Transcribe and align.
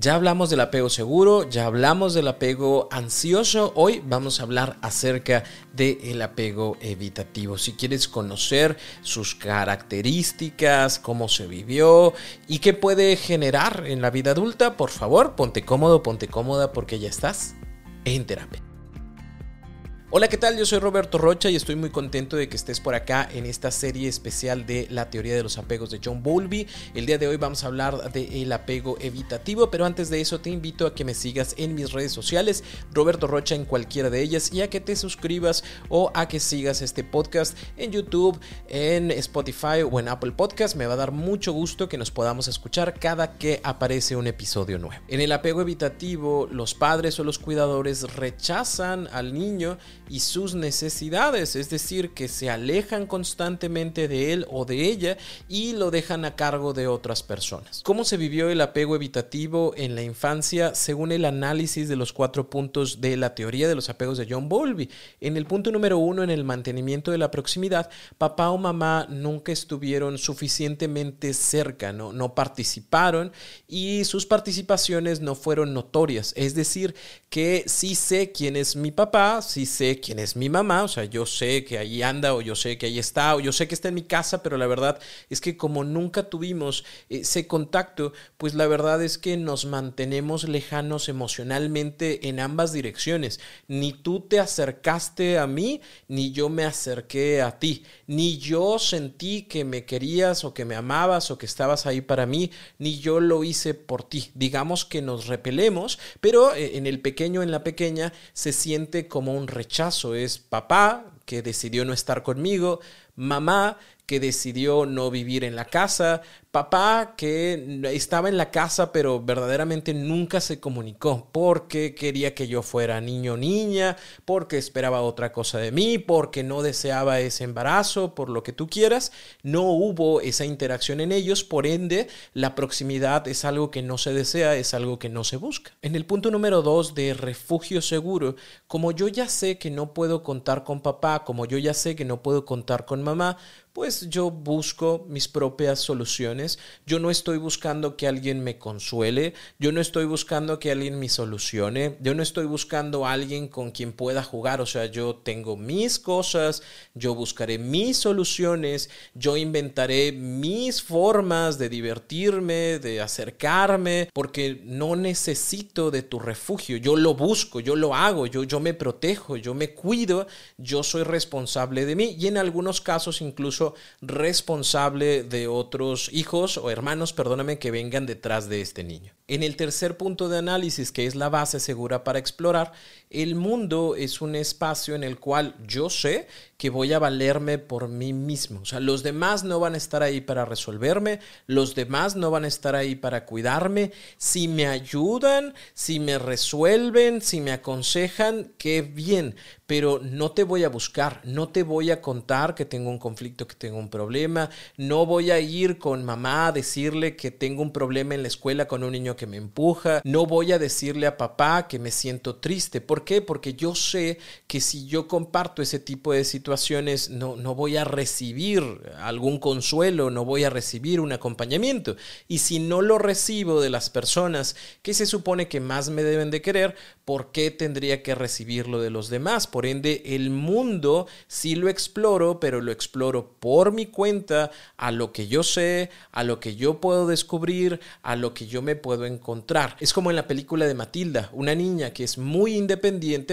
Ya 0.00 0.14
hablamos 0.14 0.48
del 0.48 0.60
apego 0.60 0.90
seguro, 0.90 1.50
ya 1.50 1.66
hablamos 1.66 2.14
del 2.14 2.28
apego 2.28 2.88
ansioso. 2.92 3.72
Hoy 3.74 4.00
vamos 4.06 4.38
a 4.38 4.44
hablar 4.44 4.78
acerca 4.80 5.42
del 5.72 6.22
apego 6.22 6.76
evitativo. 6.80 7.58
Si 7.58 7.72
quieres 7.72 8.06
conocer 8.06 8.76
sus 9.02 9.34
características, 9.34 11.00
cómo 11.00 11.28
se 11.28 11.48
vivió 11.48 12.14
y 12.46 12.60
qué 12.60 12.74
puede 12.74 13.16
generar 13.16 13.86
en 13.88 14.00
la 14.00 14.10
vida 14.10 14.30
adulta, 14.30 14.76
por 14.76 14.90
favor, 14.90 15.34
ponte 15.34 15.64
cómodo, 15.64 16.00
ponte 16.00 16.28
cómoda 16.28 16.72
porque 16.72 17.00
ya 17.00 17.08
estás 17.08 17.56
en 18.04 18.24
terapia. 18.24 18.67
Hola, 20.10 20.28
¿qué 20.28 20.38
tal? 20.38 20.56
Yo 20.56 20.64
soy 20.64 20.78
Roberto 20.78 21.18
Rocha 21.18 21.50
y 21.50 21.56
estoy 21.56 21.76
muy 21.76 21.90
contento 21.90 22.36
de 22.36 22.48
que 22.48 22.56
estés 22.56 22.80
por 22.80 22.94
acá 22.94 23.28
en 23.30 23.44
esta 23.44 23.70
serie 23.70 24.08
especial 24.08 24.64
de 24.64 24.86
la 24.88 25.10
teoría 25.10 25.34
de 25.34 25.42
los 25.42 25.58
apegos 25.58 25.90
de 25.90 26.00
John 26.02 26.22
Bowlby. 26.22 26.66
El 26.94 27.04
día 27.04 27.18
de 27.18 27.28
hoy 27.28 27.36
vamos 27.36 27.62
a 27.62 27.66
hablar 27.66 28.10
del 28.10 28.50
apego 28.50 28.96
evitativo, 29.02 29.70
pero 29.70 29.84
antes 29.84 30.08
de 30.08 30.22
eso 30.22 30.40
te 30.40 30.48
invito 30.48 30.86
a 30.86 30.94
que 30.94 31.04
me 31.04 31.12
sigas 31.12 31.54
en 31.58 31.74
mis 31.74 31.92
redes 31.92 32.10
sociales, 32.10 32.64
Roberto 32.90 33.26
Rocha 33.26 33.54
en 33.54 33.66
cualquiera 33.66 34.08
de 34.08 34.22
ellas, 34.22 34.50
y 34.50 34.62
a 34.62 34.70
que 34.70 34.80
te 34.80 34.96
suscribas 34.96 35.62
o 35.90 36.10
a 36.14 36.26
que 36.26 36.40
sigas 36.40 36.80
este 36.80 37.04
podcast 37.04 37.54
en 37.76 37.92
YouTube, 37.92 38.40
en 38.70 39.10
Spotify 39.10 39.82
o 39.82 40.00
en 40.00 40.08
Apple 40.08 40.32
Podcast. 40.32 40.74
Me 40.74 40.86
va 40.86 40.94
a 40.94 40.96
dar 40.96 41.12
mucho 41.12 41.52
gusto 41.52 41.86
que 41.86 41.98
nos 41.98 42.10
podamos 42.10 42.48
escuchar 42.48 42.98
cada 42.98 43.34
que 43.34 43.60
aparece 43.62 44.16
un 44.16 44.26
episodio 44.26 44.78
nuevo. 44.78 45.02
En 45.08 45.20
el 45.20 45.32
apego 45.32 45.60
evitativo, 45.60 46.48
los 46.50 46.72
padres 46.72 47.20
o 47.20 47.24
los 47.24 47.38
cuidadores 47.38 48.14
rechazan 48.14 49.06
al 49.12 49.34
niño 49.34 49.76
y 50.08 50.20
sus 50.20 50.54
necesidades, 50.54 51.56
es 51.56 51.70
decir, 51.70 52.10
que 52.10 52.28
se 52.28 52.50
alejan 52.50 53.06
constantemente 53.06 54.08
de 54.08 54.32
él 54.32 54.46
o 54.50 54.64
de 54.64 54.86
ella 54.86 55.18
y 55.48 55.72
lo 55.72 55.90
dejan 55.90 56.24
a 56.24 56.36
cargo 56.36 56.72
de 56.72 56.86
otras 56.86 57.22
personas. 57.22 57.82
¿Cómo 57.84 58.04
se 58.04 58.16
vivió 58.16 58.50
el 58.50 58.60
apego 58.60 58.96
evitativo 58.96 59.72
en 59.76 59.94
la 59.94 60.02
infancia 60.02 60.74
según 60.74 61.12
el 61.12 61.24
análisis 61.24 61.88
de 61.88 61.96
los 61.96 62.12
cuatro 62.12 62.48
puntos 62.48 63.00
de 63.00 63.16
la 63.16 63.34
teoría 63.34 63.68
de 63.68 63.74
los 63.74 63.88
apegos 63.88 64.18
de 64.18 64.26
John 64.28 64.48
Bowlby? 64.48 64.88
En 65.20 65.36
el 65.36 65.46
punto 65.46 65.70
número 65.70 65.98
uno, 65.98 66.22
en 66.22 66.30
el 66.30 66.44
mantenimiento 66.44 67.10
de 67.10 67.18
la 67.18 67.30
proximidad, 67.30 67.90
papá 68.16 68.50
o 68.50 68.58
mamá 68.58 69.06
nunca 69.08 69.52
estuvieron 69.52 70.18
suficientemente 70.18 71.34
cerca, 71.34 71.92
no, 71.92 72.12
no 72.12 72.34
participaron 72.34 73.32
y 73.66 74.04
sus 74.04 74.26
participaciones 74.26 75.20
no 75.20 75.34
fueron 75.34 75.74
notorias, 75.74 76.32
es 76.36 76.54
decir, 76.54 76.94
que 77.28 77.64
sí 77.66 77.94
sé 77.94 78.32
quién 78.32 78.56
es 78.56 78.76
mi 78.76 78.90
papá, 78.90 79.42
sí 79.42 79.66
sé 79.66 79.97
quién 80.00 80.18
es 80.18 80.36
mi 80.36 80.48
mamá, 80.48 80.84
o 80.84 80.88
sea, 80.88 81.04
yo 81.04 81.26
sé 81.26 81.64
que 81.64 81.78
ahí 81.78 82.02
anda 82.02 82.34
o 82.34 82.40
yo 82.40 82.54
sé 82.54 82.78
que 82.78 82.86
ahí 82.86 82.98
está 82.98 83.34
o 83.36 83.40
yo 83.40 83.52
sé 83.52 83.68
que 83.68 83.74
está 83.74 83.88
en 83.88 83.94
mi 83.94 84.02
casa, 84.02 84.42
pero 84.42 84.56
la 84.56 84.66
verdad 84.66 84.98
es 85.30 85.40
que 85.40 85.56
como 85.56 85.84
nunca 85.84 86.30
tuvimos 86.30 86.84
ese 87.08 87.46
contacto, 87.46 88.12
pues 88.36 88.54
la 88.54 88.66
verdad 88.66 89.02
es 89.02 89.18
que 89.18 89.36
nos 89.36 89.64
mantenemos 89.64 90.48
lejanos 90.48 91.08
emocionalmente 91.08 92.28
en 92.28 92.40
ambas 92.40 92.72
direcciones. 92.72 93.40
Ni 93.66 93.92
tú 93.92 94.20
te 94.20 94.38
acercaste 94.38 95.38
a 95.38 95.46
mí, 95.46 95.80
ni 96.08 96.32
yo 96.32 96.48
me 96.48 96.64
acerqué 96.64 97.42
a 97.42 97.58
ti, 97.58 97.84
ni 98.06 98.38
yo 98.38 98.78
sentí 98.78 99.42
que 99.42 99.64
me 99.64 99.84
querías 99.84 100.44
o 100.44 100.54
que 100.54 100.64
me 100.64 100.76
amabas 100.76 101.30
o 101.30 101.38
que 101.38 101.46
estabas 101.46 101.86
ahí 101.86 102.00
para 102.00 102.26
mí, 102.26 102.50
ni 102.78 102.98
yo 102.98 103.20
lo 103.20 103.44
hice 103.44 103.74
por 103.74 104.02
ti. 104.02 104.30
Digamos 104.34 104.84
que 104.84 105.02
nos 105.02 105.26
repelemos, 105.26 105.98
pero 106.20 106.54
eh, 106.54 106.76
en 106.76 106.86
el 106.86 107.00
pequeño, 107.00 107.42
en 107.42 107.50
la 107.50 107.64
pequeña, 107.64 108.12
se 108.32 108.52
siente 108.52 109.08
como 109.08 109.34
un 109.34 109.48
rechazo 109.48 109.87
es 110.14 110.38
papá 110.38 111.04
que 111.24 111.42
decidió 111.42 111.84
no 111.84 111.92
estar 111.92 112.22
conmigo, 112.22 112.80
mamá 113.18 113.76
que 114.08 114.20
decidió 114.20 114.86
no 114.86 115.10
vivir 115.10 115.44
en 115.44 115.54
la 115.54 115.66
casa, 115.66 116.22
papá 116.50 117.14
que 117.14 117.82
estaba 117.92 118.30
en 118.30 118.38
la 118.38 118.50
casa 118.50 118.90
pero 118.90 119.22
verdaderamente 119.22 119.92
nunca 119.92 120.40
se 120.40 120.60
comunicó 120.60 121.28
porque 121.30 121.94
quería 121.94 122.34
que 122.34 122.48
yo 122.48 122.62
fuera 122.62 123.02
niño 123.02 123.36
niña, 123.36 123.98
porque 124.24 124.56
esperaba 124.56 125.02
otra 125.02 125.30
cosa 125.30 125.58
de 125.58 125.72
mí, 125.72 125.98
porque 125.98 126.42
no 126.42 126.62
deseaba 126.62 127.20
ese 127.20 127.44
embarazo, 127.44 128.14
por 128.14 128.30
lo 128.30 128.42
que 128.42 128.54
tú 128.54 128.66
quieras, 128.66 129.12
no 129.42 129.64
hubo 129.64 130.22
esa 130.22 130.46
interacción 130.46 131.00
en 131.00 131.12
ellos, 131.12 131.44
por 131.44 131.66
ende 131.66 132.08
la 132.32 132.54
proximidad 132.54 133.28
es 133.28 133.44
algo 133.44 133.70
que 133.70 133.82
no 133.82 133.98
se 133.98 134.14
desea, 134.14 134.56
es 134.56 134.72
algo 134.72 134.98
que 134.98 135.10
no 135.10 135.22
se 135.22 135.36
busca. 135.36 135.72
En 135.82 135.94
el 135.94 136.06
punto 136.06 136.30
número 136.30 136.62
dos 136.62 136.94
de 136.94 137.12
refugio 137.12 137.82
seguro, 137.82 138.36
como 138.66 138.92
yo 138.92 139.06
ya 139.08 139.28
sé 139.28 139.58
que 139.58 139.70
no 139.70 139.92
puedo 139.92 140.22
contar 140.22 140.64
con 140.64 140.80
papá, 140.80 141.24
como 141.24 141.44
yo 141.44 141.58
ya 141.58 141.74
sé 141.74 141.94
que 141.94 142.06
no 142.06 142.22
puedo 142.22 142.46
contar 142.46 142.86
con 142.86 143.02
mamá, 143.08 143.36
pues 143.78 144.10
yo 144.10 144.32
busco 144.32 145.06
mis 145.08 145.28
propias 145.28 145.78
soluciones. 145.78 146.58
Yo 146.84 146.98
no 146.98 147.12
estoy 147.12 147.38
buscando 147.38 147.96
que 147.96 148.08
alguien 148.08 148.42
me 148.42 148.58
consuele, 148.58 149.34
yo 149.60 149.70
no 149.70 149.80
estoy 149.80 150.04
buscando 150.04 150.58
que 150.58 150.72
alguien 150.72 150.98
me 150.98 151.08
solucione, 151.08 151.96
yo 152.00 152.12
no 152.12 152.24
estoy 152.24 152.46
buscando 152.46 153.06
a 153.06 153.12
alguien 153.12 153.46
con 153.46 153.70
quien 153.70 153.92
pueda 153.92 154.24
jugar, 154.24 154.60
o 154.60 154.66
sea, 154.66 154.86
yo 154.86 155.14
tengo 155.14 155.56
mis 155.56 156.00
cosas, 156.00 156.60
yo 156.94 157.14
buscaré 157.14 157.56
mis 157.58 157.98
soluciones, 157.98 158.90
yo 159.14 159.36
inventaré 159.36 160.10
mis 160.10 160.82
formas 160.82 161.56
de 161.56 161.68
divertirme, 161.68 162.80
de 162.80 163.00
acercarme, 163.00 164.10
porque 164.12 164.60
no 164.64 164.96
necesito 164.96 165.92
de 165.92 166.02
tu 166.02 166.18
refugio, 166.18 166.78
yo 166.78 166.96
lo 166.96 167.14
busco, 167.14 167.60
yo 167.60 167.76
lo 167.76 167.94
hago, 167.94 168.26
yo, 168.26 168.42
yo 168.42 168.58
me 168.58 168.74
protejo, 168.74 169.36
yo 169.36 169.54
me 169.54 169.72
cuido, 169.72 170.26
yo 170.56 170.82
soy 170.82 171.04
responsable 171.04 171.86
de 171.86 171.94
mí. 171.94 172.16
Y 172.18 172.26
en 172.26 172.38
algunos 172.38 172.80
casos 172.80 173.20
incluso 173.20 173.67
responsable 174.00 175.22
de 175.22 175.48
otros 175.48 176.10
hijos 176.12 176.56
o 176.56 176.70
hermanos, 176.70 177.12
perdóname, 177.12 177.58
que 177.58 177.70
vengan 177.70 178.06
detrás 178.06 178.48
de 178.48 178.60
este 178.60 178.84
niño. 178.84 179.12
En 179.26 179.42
el 179.42 179.56
tercer 179.56 179.96
punto 179.96 180.28
de 180.28 180.38
análisis, 180.38 180.92
que 180.92 181.06
es 181.06 181.14
la 181.14 181.28
base 181.28 181.60
segura 181.60 182.04
para 182.04 182.18
explorar, 182.18 182.72
el 183.10 183.34
mundo 183.34 183.94
es 183.96 184.20
un 184.20 184.34
espacio 184.34 184.94
en 184.94 185.02
el 185.02 185.18
cual 185.18 185.54
yo 185.66 185.88
sé 185.88 186.26
que 186.58 186.70
voy 186.70 186.92
a 186.92 186.98
valerme 186.98 187.58
por 187.58 187.88
mí 187.88 188.12
mismo. 188.12 188.60
O 188.60 188.64
sea, 188.64 188.80
los 188.80 189.02
demás 189.02 189.44
no 189.44 189.60
van 189.60 189.74
a 189.74 189.78
estar 189.78 190.02
ahí 190.02 190.20
para 190.20 190.44
resolverme, 190.44 191.20
los 191.46 191.74
demás 191.74 192.16
no 192.16 192.30
van 192.30 192.44
a 192.44 192.48
estar 192.48 192.74
ahí 192.74 192.96
para 192.96 193.24
cuidarme. 193.24 193.92
Si 194.16 194.48
me 194.48 194.66
ayudan, 194.66 195.54
si 195.74 196.00
me 196.00 196.18
resuelven, 196.18 197.22
si 197.22 197.40
me 197.40 197.52
aconsejan, 197.52 198.52
qué 198.58 198.82
bien, 198.82 199.36
pero 199.66 200.00
no 200.02 200.32
te 200.32 200.42
voy 200.42 200.64
a 200.64 200.68
buscar, 200.68 201.20
no 201.24 201.48
te 201.48 201.62
voy 201.62 201.90
a 201.90 202.02
contar 202.02 202.54
que 202.54 202.64
tengo 202.64 202.90
un 202.90 202.98
conflicto, 202.98 203.46
que 203.46 203.54
tengo 203.54 203.78
un 203.78 203.88
problema, 203.88 204.50
no 204.76 205.06
voy 205.06 205.30
a 205.30 205.38
ir 205.38 205.78
con 205.78 206.04
mamá 206.04 206.48
a 206.48 206.52
decirle 206.52 207.14
que 207.14 207.30
tengo 207.30 207.62
un 207.62 207.72
problema 207.72 208.14
en 208.14 208.22
la 208.22 208.28
escuela 208.28 208.66
con 208.66 208.82
un 208.82 208.92
niño 208.92 209.14
que 209.14 209.26
me 209.26 209.36
empuja, 209.36 210.00
no 210.04 210.26
voy 210.26 210.50
a 210.52 210.58
decirle 210.58 211.06
a 211.06 211.16
papá 211.16 211.68
que 211.68 211.78
me 211.78 211.92
siento 211.92 212.36
triste. 212.36 212.80
¿Por 212.80 212.97
qué? 213.04 213.22
Porque 213.22 213.54
yo 213.54 213.74
sé 213.74 214.18
que 214.46 214.60
si 214.60 214.86
yo 214.86 215.08
comparto 215.08 215.62
ese 215.62 215.78
tipo 215.78 216.12
de 216.12 216.24
situaciones 216.24 217.10
no, 217.10 217.36
no 217.36 217.54
voy 217.54 217.76
a 217.76 217.84
recibir 217.84 218.62
algún 218.98 219.38
consuelo, 219.38 220.10
no 220.10 220.24
voy 220.24 220.44
a 220.44 220.50
recibir 220.50 221.00
un 221.00 221.12
acompañamiento. 221.12 221.96
Y 222.26 222.38
si 222.38 222.58
no 222.58 222.82
lo 222.82 222.98
recibo 222.98 223.60
de 223.60 223.70
las 223.70 223.90
personas 223.90 224.56
que 224.82 224.94
se 224.94 225.06
supone 225.06 225.48
que 225.48 225.60
más 225.60 225.90
me 225.90 226.02
deben 226.02 226.30
de 226.30 226.42
querer, 226.42 226.74
¿por 227.04 227.32
qué 227.32 227.50
tendría 227.50 228.02
que 228.02 228.14
recibirlo 228.14 228.80
de 228.80 228.90
los 228.90 229.08
demás? 229.08 229.46
Por 229.46 229.66
ende, 229.66 230.02
el 230.04 230.30
mundo 230.30 231.06
sí 231.26 231.54
lo 231.54 231.68
exploro, 231.68 232.40
pero 232.40 232.60
lo 232.60 232.72
exploro 232.72 233.36
por 233.38 233.72
mi 233.72 233.86
cuenta, 233.86 234.50
a 234.76 234.90
lo 234.90 235.12
que 235.12 235.28
yo 235.28 235.42
sé, 235.42 235.90
a 236.12 236.24
lo 236.24 236.40
que 236.40 236.56
yo 236.56 236.80
puedo 236.80 237.06
descubrir, 237.06 237.80
a 238.02 238.16
lo 238.16 238.34
que 238.34 238.46
yo 238.46 238.62
me 238.62 238.76
puedo 238.76 239.06
encontrar. 239.06 239.76
Es 239.80 239.92
como 239.92 240.10
en 240.10 240.16
la 240.16 240.26
película 240.26 240.66
de 240.66 240.74
Matilda, 240.74 241.30
una 241.32 241.54
niña 241.54 241.92
que 241.92 242.04
es 242.04 242.18
muy 242.18 242.56
independiente 242.56 242.87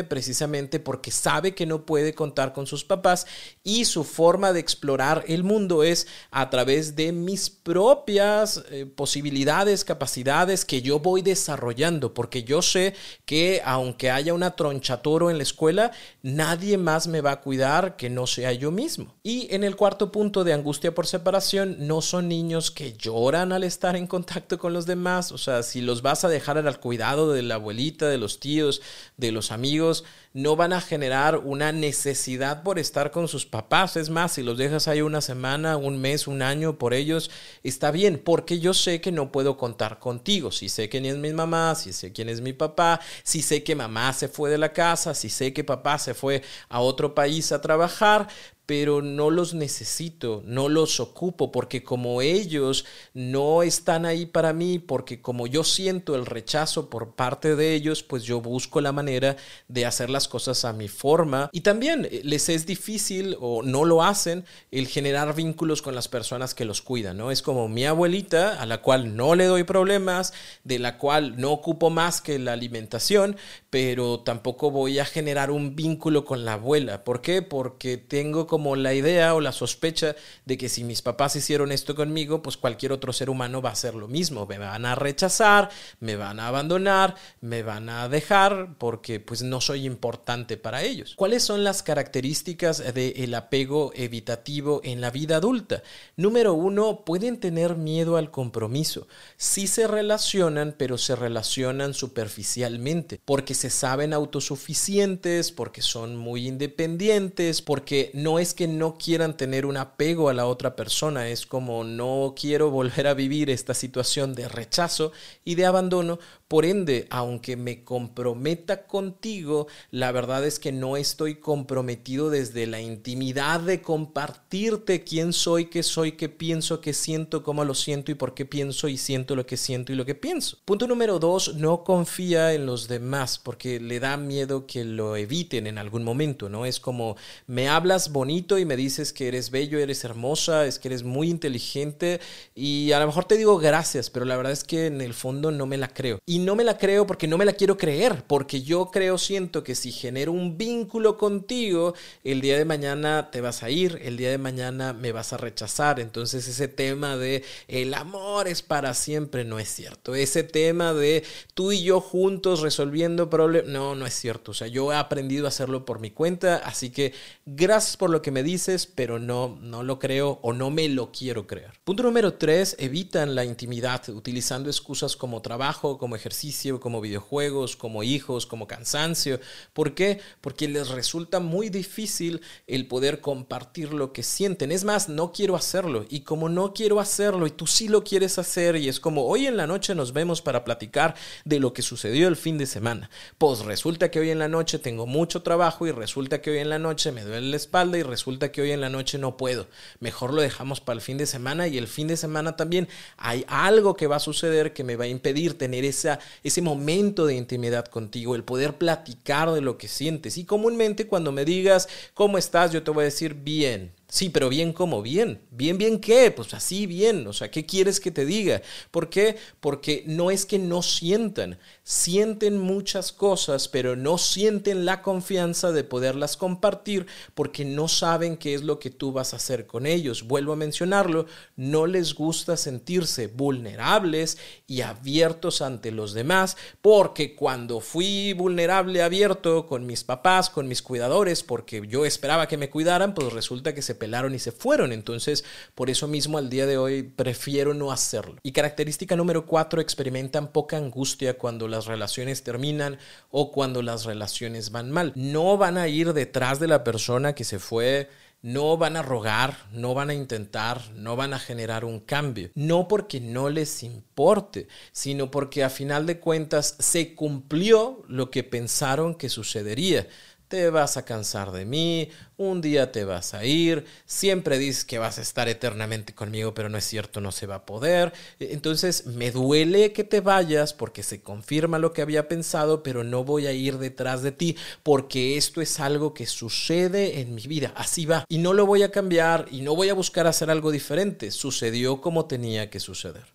precisamente 0.07 0.79
porque 0.79 1.11
sabe 1.11 1.55
que 1.55 1.65
no 1.65 1.85
puede 1.85 2.13
contar 2.13 2.53
con 2.53 2.67
sus 2.67 2.83
papás 2.83 3.25
y 3.63 3.85
su 3.85 4.03
forma 4.03 4.53
de 4.53 4.59
explorar 4.59 5.23
el 5.27 5.43
mundo 5.43 5.83
es 5.83 6.07
a 6.31 6.49
través 6.49 6.95
de 6.95 7.11
mis 7.11 7.49
propias 7.49 8.63
eh, 8.69 8.85
posibilidades, 8.85 9.85
capacidades 9.85 10.65
que 10.65 10.81
yo 10.81 10.99
voy 10.99 11.21
desarrollando, 11.21 12.13
porque 12.13 12.43
yo 12.43 12.61
sé 12.61 12.93
que 13.25 13.61
aunque 13.63 14.11
haya 14.11 14.33
una 14.33 14.55
tronchatoro 14.55 15.29
en 15.29 15.37
la 15.37 15.43
escuela, 15.43 15.91
nadie 16.21 16.77
más 16.77 17.07
me 17.07 17.21
va 17.21 17.31
a 17.31 17.41
cuidar 17.41 17.95
que 17.95 18.09
no 18.09 18.27
sea 18.27 18.51
yo 18.51 18.71
mismo. 18.71 19.15
Y 19.23 19.47
en 19.53 19.63
el 19.63 19.75
cuarto 19.75 20.11
punto 20.11 20.43
de 20.43 20.53
angustia 20.53 20.93
por 20.93 21.07
separación, 21.07 21.87
no 21.87 22.01
son 22.01 22.27
niños 22.27 22.71
que 22.71 22.93
lloran 22.93 23.51
al 23.51 23.63
estar 23.63 23.95
en 23.95 24.07
contacto 24.07 24.57
con 24.57 24.73
los 24.73 24.85
demás, 24.85 25.31
o 25.31 25.37
sea, 25.37 25.63
si 25.63 25.81
los 25.81 26.01
vas 26.01 26.23
a 26.23 26.29
dejar 26.29 26.57
al 26.57 26.79
cuidado 26.79 27.31
de 27.31 27.41
la 27.41 27.55
abuelita, 27.55 28.07
de 28.07 28.17
los 28.17 28.39
tíos, 28.39 28.81
de 29.17 29.31
los 29.31 29.44
amigos, 29.51 30.03
no 30.33 30.55
van 30.55 30.73
a 30.73 30.81
generar 30.81 31.37
una 31.37 31.71
necesidad 31.71 32.61
por 32.61 32.77
estar 32.77 33.11
con 33.11 33.27
sus 33.27 33.45
papás. 33.45 33.95
Es 33.95 34.09
más, 34.09 34.33
si 34.33 34.43
los 34.43 34.57
dejas 34.57 34.87
ahí 34.87 35.01
una 35.01 35.21
semana, 35.21 35.77
un 35.77 35.99
mes, 36.01 36.27
un 36.27 36.41
año 36.41 36.77
por 36.77 36.93
ellos, 36.93 37.31
está 37.63 37.91
bien, 37.91 38.21
porque 38.23 38.59
yo 38.59 38.73
sé 38.73 38.99
que 38.99 39.11
no 39.11 39.31
puedo 39.31 39.57
contar 39.57 39.99
contigo. 39.99 40.51
Si 40.51 40.67
sé 40.67 40.89
quién 40.89 41.05
es 41.05 41.15
mi 41.15 41.31
mamá, 41.31 41.75
si 41.75 41.93
sé 41.93 42.11
quién 42.11 42.27
es 42.27 42.41
mi 42.41 42.51
papá, 42.51 42.99
si 43.23 43.41
sé 43.41 43.63
que 43.63 43.75
mamá 43.75 44.11
se 44.11 44.27
fue 44.27 44.49
de 44.49 44.57
la 44.57 44.73
casa, 44.73 45.13
si 45.13 45.29
sé 45.29 45.53
que 45.53 45.63
papá 45.63 45.97
se 45.99 46.13
fue 46.13 46.43
a 46.67 46.81
otro 46.81 47.15
país 47.15 47.51
a 47.51 47.61
trabajar, 47.61 48.27
pero 48.65 49.01
no 49.01 49.29
los 49.29 49.53
necesito, 49.53 50.41
no 50.45 50.69
los 50.69 50.99
ocupo, 50.99 51.51
porque 51.51 51.83
como 51.83 52.21
ellos 52.21 52.85
no 53.13 53.63
están 53.63 54.05
ahí 54.05 54.25
para 54.25 54.53
mí, 54.53 54.79
porque 54.79 55.21
como 55.21 55.47
yo 55.47 55.63
siento 55.63 56.15
el 56.15 56.25
rechazo 56.25 56.89
por 56.89 57.15
parte 57.15 57.55
de 57.55 57.75
ellos, 57.75 58.03
pues 58.03 58.23
yo 58.23 58.41
busco 58.41 58.81
la 58.81 58.91
manera 58.91 59.37
de 59.67 59.85
hacer 59.85 60.09
las 60.09 60.27
cosas 60.27 60.65
a 60.65 60.73
mi 60.73 60.87
forma. 60.87 61.49
Y 61.51 61.61
también 61.61 62.07
eh, 62.09 62.21
les 62.23 62.49
es 62.49 62.65
difícil 62.65 63.37
o 63.39 63.61
no 63.63 63.85
lo 63.85 64.03
hacen 64.03 64.45
el 64.71 64.87
generar 64.87 65.35
vínculos 65.35 65.81
con 65.81 65.95
las 65.95 66.07
personas 66.07 66.53
que 66.55 66.65
los 66.65 66.81
cuidan, 66.81 67.17
¿no? 67.17 67.31
Es 67.31 67.41
como 67.41 67.67
mi 67.67 67.85
abuelita, 67.85 68.59
a 68.61 68.65
la 68.65 68.81
cual 68.81 69.15
no 69.15 69.35
le 69.35 69.45
doy 69.45 69.63
problemas, 69.63 70.33
de 70.63 70.79
la 70.79 70.97
cual 70.97 71.37
no 71.37 71.51
ocupo 71.51 71.89
más 71.89 72.21
que 72.21 72.39
la 72.39 72.53
alimentación, 72.53 73.37
pero 73.75 74.21
tampoco 74.21 74.71
voy 74.71 74.99
a 74.99 75.05
generar 75.05 75.51
un 75.51 75.75
vínculo 75.75 76.23
con 76.23 76.45
la 76.45 76.53
abuela. 76.53 77.03
¿Por 77.03 77.19
qué? 77.19 77.41
Porque 77.41 77.97
tengo 77.97 78.47
como 78.47 78.77
la 78.77 78.93
idea 78.93 79.35
o 79.35 79.41
la 79.41 79.51
sospecha 79.51 80.15
de 80.45 80.57
que 80.57 80.69
si 80.69 80.85
mis 80.85 81.01
papás 81.01 81.35
hicieron 81.35 81.73
esto 81.73 81.93
conmigo, 81.93 82.41
pues 82.41 82.55
cualquier 82.55 82.93
otro 82.93 83.11
ser 83.11 83.29
humano 83.29 83.61
va 83.61 83.71
a 83.71 83.73
hacer 83.73 83.93
lo 83.93 84.07
mismo. 84.07 84.45
Me 84.45 84.59
van 84.59 84.85
a 84.85 84.95
rechazar, 84.95 85.69
me 85.99 86.15
van 86.15 86.39
a 86.39 86.47
abandonar, 86.47 87.15
me 87.41 87.63
van 87.63 87.89
a 87.89 88.07
dejar 88.07 88.77
porque 88.77 89.19
pues 89.19 89.41
no 89.41 89.59
soy 89.59 89.85
importante 89.85 90.55
para 90.55 90.81
ellos. 90.81 91.13
¿Cuáles 91.17 91.43
son 91.43 91.65
las 91.65 91.83
características 91.83 92.93
del 92.93 93.33
apego 93.33 93.91
evitativo 93.93 94.79
en 94.85 95.01
la 95.01 95.11
vida 95.11 95.35
adulta? 95.35 95.83
Número 96.15 96.53
uno, 96.53 97.03
pueden 97.03 97.41
tener 97.41 97.75
miedo 97.75 98.15
al 98.15 98.31
compromiso. 98.31 99.09
Sí 99.35 99.67
se 99.67 99.85
relacionan, 99.85 100.75
pero 100.77 100.97
se 100.97 101.17
relacionan 101.17 101.93
superficialmente 101.93 103.19
porque 103.25 103.53
saben 103.69 104.13
autosuficientes, 104.13 105.51
porque 105.51 105.81
son 105.81 106.15
muy 106.15 106.47
independientes, 106.47 107.61
porque 107.61 108.11
no 108.13 108.39
es 108.39 108.53
que 108.53 108.67
no 108.67 108.97
quieran 108.97 109.37
tener 109.37 109.65
un 109.65 109.77
apego 109.77 110.29
a 110.29 110.33
la 110.33 110.45
otra 110.45 110.75
persona, 110.75 111.27
es 111.29 111.45
como 111.45 111.83
no 111.83 112.33
quiero 112.39 112.71
volver 112.71 113.07
a 113.07 113.13
vivir 113.13 113.49
esta 113.49 113.73
situación 113.73 114.35
de 114.35 114.47
rechazo 114.47 115.11
y 115.43 115.55
de 115.55 115.65
abandono 115.65 116.19
por 116.47 116.65
ende, 116.65 117.07
aunque 117.09 117.57
me 117.57 117.83
comprometa 117.83 118.85
contigo, 118.85 119.67
la 119.89 120.11
verdad 120.11 120.45
es 120.45 120.59
que 120.59 120.71
no 120.71 120.95
estoy 120.95 121.35
comprometido 121.35 122.29
desde 122.29 122.67
la 122.67 122.81
intimidad 122.81 123.59
de 123.61 123.81
compartirte 123.81 125.03
quién 125.03 125.33
soy, 125.33 125.65
qué 125.65 125.81
soy, 125.81 126.11
qué 126.11 126.29
pienso, 126.29 126.81
qué 126.81 126.93
siento, 126.93 127.41
cómo 127.41 127.65
lo 127.65 127.73
siento 127.73 128.11
y 128.11 128.15
por 128.15 128.35
qué 128.35 128.45
pienso 128.45 128.87
y 128.87 128.97
siento 128.97 129.35
lo 129.35 129.45
que 129.45 129.57
siento 129.57 129.91
y 129.91 129.95
lo 129.95 130.05
que 130.05 130.13
pienso. 130.13 130.57
Punto 130.65 130.87
número 130.87 131.17
dos, 131.17 131.55
no 131.55 131.83
confía 131.83 132.53
en 132.53 132.67
los 132.67 132.87
demás 132.87 133.39
porque 133.39 133.79
le 133.79 133.99
da 133.99 134.15
miedo 134.17 134.67
que 134.67 134.85
lo 134.85 135.15
eviten 135.15 135.65
en 135.65 135.79
algún 135.79 136.03
momento, 136.03 136.47
¿no? 136.47 136.65
Es 136.65 136.79
como 136.79 137.15
me 137.47 137.69
hablas 137.69 138.11
bonito 138.11 138.59
y 138.59 138.65
me 138.65 138.77
dices 138.77 139.13
que 139.13 139.27
eres 139.27 139.49
bello, 139.49 139.79
eres 139.79 140.03
hermosa, 140.03 140.65
es 140.67 140.77
que 140.77 140.89
eres 140.89 141.03
muy 141.03 141.29
inteligente 141.29 142.19
y 142.53 142.91
a 142.91 142.99
lo 142.99 143.07
mejor 143.07 143.25
te 143.25 143.37
digo 143.37 143.57
gracias, 143.57 144.09
pero 144.09 144.25
la 144.25 144.37
verdad 144.37 144.53
es 144.53 144.63
que 144.63 144.85
en 144.85 145.01
el 145.01 145.13
fondo 145.13 145.49
no 145.49 145.65
me 145.65 145.77
la 145.77 145.87
creo. 145.87 146.19
No 146.39 146.55
me 146.55 146.63
la 146.63 146.77
creo 146.77 147.05
porque 147.05 147.27
no 147.27 147.37
me 147.37 147.45
la 147.45 147.53
quiero 147.53 147.77
creer, 147.77 148.23
porque 148.27 148.61
yo 148.61 148.89
creo, 148.91 149.17
siento 149.17 149.63
que 149.63 149.75
si 149.75 149.91
genero 149.91 150.31
un 150.31 150.57
vínculo 150.57 151.17
contigo, 151.17 151.93
el 152.23 152.41
día 152.41 152.57
de 152.57 152.65
mañana 152.65 153.29
te 153.31 153.41
vas 153.41 153.63
a 153.63 153.69
ir, 153.69 153.99
el 154.01 154.17
día 154.17 154.29
de 154.31 154.37
mañana 154.37 154.93
me 154.93 155.11
vas 155.11 155.33
a 155.33 155.37
rechazar. 155.37 155.99
Entonces 155.99 156.47
ese 156.47 156.67
tema 156.67 157.17
de 157.17 157.43
el 157.67 157.93
amor 157.93 158.47
es 158.47 158.61
para 158.61 158.93
siempre 158.93 159.45
no 159.45 159.59
es 159.59 159.69
cierto. 159.69 160.15
Ese 160.15 160.43
tema 160.43 160.93
de 160.93 161.23
tú 161.53 161.71
y 161.71 161.83
yo 161.83 162.01
juntos 162.01 162.61
resolviendo 162.61 163.29
problemas, 163.29 163.69
no, 163.69 163.95
no 163.95 164.05
es 164.05 164.13
cierto. 164.13 164.51
O 164.51 164.53
sea, 164.53 164.67
yo 164.67 164.91
he 164.91 164.95
aprendido 164.95 165.45
a 165.45 165.49
hacerlo 165.49 165.85
por 165.85 165.99
mi 165.99 166.11
cuenta, 166.11 166.57
así 166.57 166.89
que 166.89 167.13
gracias 167.45 167.97
por 167.97 168.09
lo 168.09 168.21
que 168.21 168.31
me 168.31 168.43
dices, 168.43 168.87
pero 168.87 169.19
no, 169.19 169.57
no 169.61 169.83
lo 169.83 169.99
creo 169.99 170.39
o 170.41 170.53
no 170.53 170.69
me 170.71 170.89
lo 170.89 171.11
quiero 171.11 171.47
creer. 171.47 171.71
Punto 171.83 172.03
número 172.03 172.33
tres, 172.33 172.75
evitan 172.79 173.35
la 173.35 173.45
intimidad 173.45 174.07
utilizando 174.09 174.69
excusas 174.69 175.15
como 175.15 175.41
trabajo, 175.41 175.97
como 175.97 176.15
ejercicio, 176.15 176.24
como 176.79 177.01
videojuegos, 177.01 177.75
como 177.75 178.03
hijos, 178.03 178.45
como 178.45 178.67
cansancio. 178.67 179.39
¿Por 179.73 179.93
qué? 179.93 180.19
Porque 180.41 180.67
les 180.67 180.89
resulta 180.89 181.39
muy 181.39 181.69
difícil 181.69 182.41
el 182.67 182.87
poder 182.87 183.21
compartir 183.21 183.93
lo 183.93 184.11
que 184.11 184.23
sienten. 184.23 184.71
Es 184.71 184.83
más, 184.83 185.07
no 185.07 185.31
quiero 185.31 185.55
hacerlo. 185.55 186.05
Y 186.09 186.21
como 186.21 186.49
no 186.49 186.73
quiero 186.73 186.99
hacerlo 186.99 187.45
y 187.45 187.51
tú 187.51 187.67
sí 187.67 187.87
lo 187.87 188.03
quieres 188.03 188.39
hacer 188.39 188.75
y 188.75 188.89
es 188.89 188.99
como 188.99 189.25
hoy 189.25 189.45
en 189.45 189.55
la 189.55 189.67
noche 189.67 189.93
nos 189.93 190.13
vemos 190.13 190.41
para 190.41 190.63
platicar 190.63 191.15
de 191.43 191.59
lo 191.59 191.73
que 191.73 191.81
sucedió 191.81 192.27
el 192.27 192.35
fin 192.35 192.57
de 192.57 192.65
semana. 192.65 193.09
Pues 193.37 193.59
resulta 193.59 194.09
que 194.09 194.19
hoy 194.19 194.31
en 194.31 194.39
la 194.39 194.47
noche 194.47 194.79
tengo 194.79 195.05
mucho 195.05 195.43
trabajo 195.43 195.85
y 195.85 195.91
resulta 195.91 196.41
que 196.41 196.51
hoy 196.51 196.57
en 196.57 196.69
la 196.69 196.79
noche 196.79 197.11
me 197.11 197.23
duele 197.23 197.49
la 197.49 197.57
espalda 197.57 197.97
y 197.97 198.03
resulta 198.03 198.51
que 198.51 198.61
hoy 198.61 198.71
en 198.71 198.81
la 198.81 198.89
noche 198.89 199.17
no 199.17 199.37
puedo. 199.37 199.67
Mejor 199.99 200.33
lo 200.33 200.41
dejamos 200.41 200.81
para 200.81 200.95
el 200.95 201.01
fin 201.01 201.17
de 201.17 201.27
semana 201.27 201.67
y 201.67 201.77
el 201.77 201.87
fin 201.87 202.07
de 202.07 202.17
semana 202.17 202.55
también 202.55 202.87
hay 203.17 203.45
algo 203.47 203.95
que 203.95 204.07
va 204.07 204.15
a 204.15 204.19
suceder 204.19 204.73
que 204.73 204.83
me 204.83 204.95
va 204.95 205.05
a 205.05 205.07
impedir 205.07 205.57
tener 205.57 205.75
ese 206.43 206.61
momento 206.61 207.25
de 207.25 207.35
intimidad 207.35 207.85
contigo, 207.85 208.35
el 208.35 208.43
poder 208.43 208.77
platicar 208.77 209.51
de 209.51 209.61
lo 209.61 209.77
que 209.77 209.87
sientes. 209.87 210.37
Y 210.37 210.45
comúnmente 210.45 211.07
cuando 211.07 211.31
me 211.31 211.45
digas, 211.45 211.87
¿cómo 212.13 212.37
estás? 212.37 212.71
Yo 212.71 212.83
te 212.83 212.91
voy 212.91 213.03
a 213.03 213.05
decir, 213.05 213.33
bien. 213.33 213.91
Sí, 214.15 214.29
pero 214.29 214.47
bien 214.47 214.71
como 214.71 215.01
bien. 215.01 215.41
Bien, 215.51 215.77
bien 215.77 215.99
qué? 215.99 216.31
Pues 216.31 216.53
así 216.53 216.85
bien. 216.85 217.27
O 217.27 217.33
sea, 217.33 217.51
¿qué 217.51 217.65
quieres 217.65 217.99
que 217.99 218.11
te 218.11 218.25
diga? 218.25 218.61
¿Por 218.89 219.09
qué? 219.09 219.35
Porque 219.59 220.05
no 220.07 220.31
es 220.31 220.45
que 220.45 220.57
no 220.57 220.83
sientan. 220.83 221.59
Sienten 221.83 222.57
muchas 222.57 223.11
cosas, 223.11 223.67
pero 223.67 223.97
no 223.97 224.17
sienten 224.17 224.85
la 224.85 225.01
confianza 225.01 225.73
de 225.73 225.83
poderlas 225.83 226.37
compartir 226.37 227.07
porque 227.33 227.65
no 227.65 227.89
saben 227.89 228.37
qué 228.37 228.53
es 228.53 228.63
lo 228.63 228.79
que 228.79 228.89
tú 228.89 229.11
vas 229.11 229.33
a 229.33 229.35
hacer 229.35 229.67
con 229.67 229.85
ellos. 229.85 230.23
Vuelvo 230.23 230.53
a 230.53 230.55
mencionarlo, 230.55 231.25
no 231.57 231.85
les 231.85 232.13
gusta 232.13 232.55
sentirse 232.55 233.27
vulnerables 233.27 234.37
y 234.65 234.79
abiertos 234.79 235.61
ante 235.61 235.91
los 235.91 236.13
demás 236.13 236.55
porque 236.81 237.35
cuando 237.35 237.81
fui 237.81 238.31
vulnerable, 238.31 239.01
abierto 239.01 239.67
con 239.67 239.85
mis 239.85 240.05
papás, 240.05 240.49
con 240.49 240.69
mis 240.69 240.81
cuidadores, 240.81 241.43
porque 241.43 241.83
yo 241.85 242.05
esperaba 242.05 242.47
que 242.47 242.55
me 242.55 242.69
cuidaran, 242.69 243.13
pues 243.13 243.33
resulta 243.33 243.75
que 243.75 243.81
se 243.81 244.04
y 244.05 244.39
se 244.39 244.51
fueron. 244.51 244.91
Entonces, 244.91 245.43
por 245.73 245.89
eso 245.89 246.07
mismo 246.07 246.37
al 246.37 246.49
día 246.49 246.65
de 246.65 246.77
hoy 246.77 247.03
prefiero 247.03 247.73
no 247.73 247.91
hacerlo. 247.91 248.37
Y 248.43 248.51
característica 248.51 249.15
número 249.15 249.45
cuatro, 249.45 249.81
experimentan 249.81 250.51
poca 250.51 250.77
angustia 250.77 251.37
cuando 251.37 251.67
las 251.67 251.85
relaciones 251.85 252.43
terminan 252.43 252.97
o 253.31 253.51
cuando 253.51 253.81
las 253.81 254.05
relaciones 254.05 254.71
van 254.71 254.91
mal. 254.91 255.11
No 255.15 255.57
van 255.57 255.77
a 255.77 255.87
ir 255.87 256.13
detrás 256.13 256.59
de 256.59 256.67
la 256.67 256.83
persona 256.83 257.33
que 257.33 257.43
se 257.43 257.59
fue 257.59 258.09
no 258.45 258.77
van 258.77 258.95
a 258.95 259.01
rogar, 259.01 259.57
no 259.71 259.95
van 259.95 260.11
a 260.11 260.13
intentar, 260.13 260.79
no 260.93 261.15
van 261.15 261.33
a 261.33 261.39
generar 261.39 261.83
un 261.83 261.99
cambio. 261.99 262.51
No 262.53 262.87
porque 262.87 263.19
no 263.19 263.49
les 263.49 263.81
importe, 263.81 264.67
sino 264.91 265.31
porque 265.31 265.63
a 265.63 265.71
final 265.71 266.05
de 266.05 266.19
cuentas 266.19 266.75
se 266.77 267.15
cumplió 267.15 268.03
lo 268.07 268.29
que 268.29 268.43
pensaron 268.43 269.15
que 269.15 269.29
sucedería 269.29 270.07
te 270.47 270.69
vas 270.69 270.97
a 270.97 271.05
cansar 271.05 271.51
de 271.51 271.65
mí, 271.65 272.09
un 272.37 272.61
día 272.61 272.91
te 272.91 273.05
vas 273.05 273.33
a 273.33 273.45
ir, 273.45 273.85
siempre 274.05 274.57
dices 274.57 274.85
que 274.85 274.99
vas 274.99 275.17
a 275.17 275.21
estar 275.21 275.47
eternamente 275.47 276.13
conmigo, 276.13 276.53
pero 276.53 276.69
no 276.69 276.77
es 276.77 276.85
cierto, 276.85 277.21
no 277.21 277.31
se 277.31 277.47
va 277.47 277.55
a 277.55 277.65
poder. 277.65 278.13
E, 278.39 278.53
entonces 278.53 279.05
me 279.05 279.31
duele 279.31 279.93
que 279.93 280.03
te 280.03 280.21
vayas 280.21 280.73
porque 280.73 281.03
se 281.03 281.21
confirma 281.21 281.79
lo 281.79 281.93
que 281.93 282.01
había 282.01 282.27
pensado, 282.27 282.83
pero 282.83 283.03
no 283.03 283.23
voy 283.23 283.47
a 283.47 283.53
ir 283.53 283.77
detrás 283.77 284.21
de 284.21 284.31
ti 284.31 284.55
porque 284.83 285.37
esto 285.37 285.61
es 285.61 285.79
algo 285.79 286.13
que 286.13 286.25
sucede 286.25 287.19
en 287.21 287.35
mi 287.35 287.43
vida, 287.47 287.73
así 287.75 288.05
va. 288.05 288.25
Y 288.29 288.37
no 288.37 288.53
lo 288.53 288.65
voy 288.65 288.83
a 288.83 288.91
cambiar 288.91 289.47
y 289.51 289.61
no 289.61 289.75
voy 289.75 289.89
a 289.89 289.93
buscar 289.93 290.27
hacer 290.27 290.49
algo 290.49 290.71
diferente, 290.71 291.31
sucedió 291.31 292.01
como 292.01 292.25
tenía 292.25 292.69
que 292.69 292.79
suceder. 292.79 293.34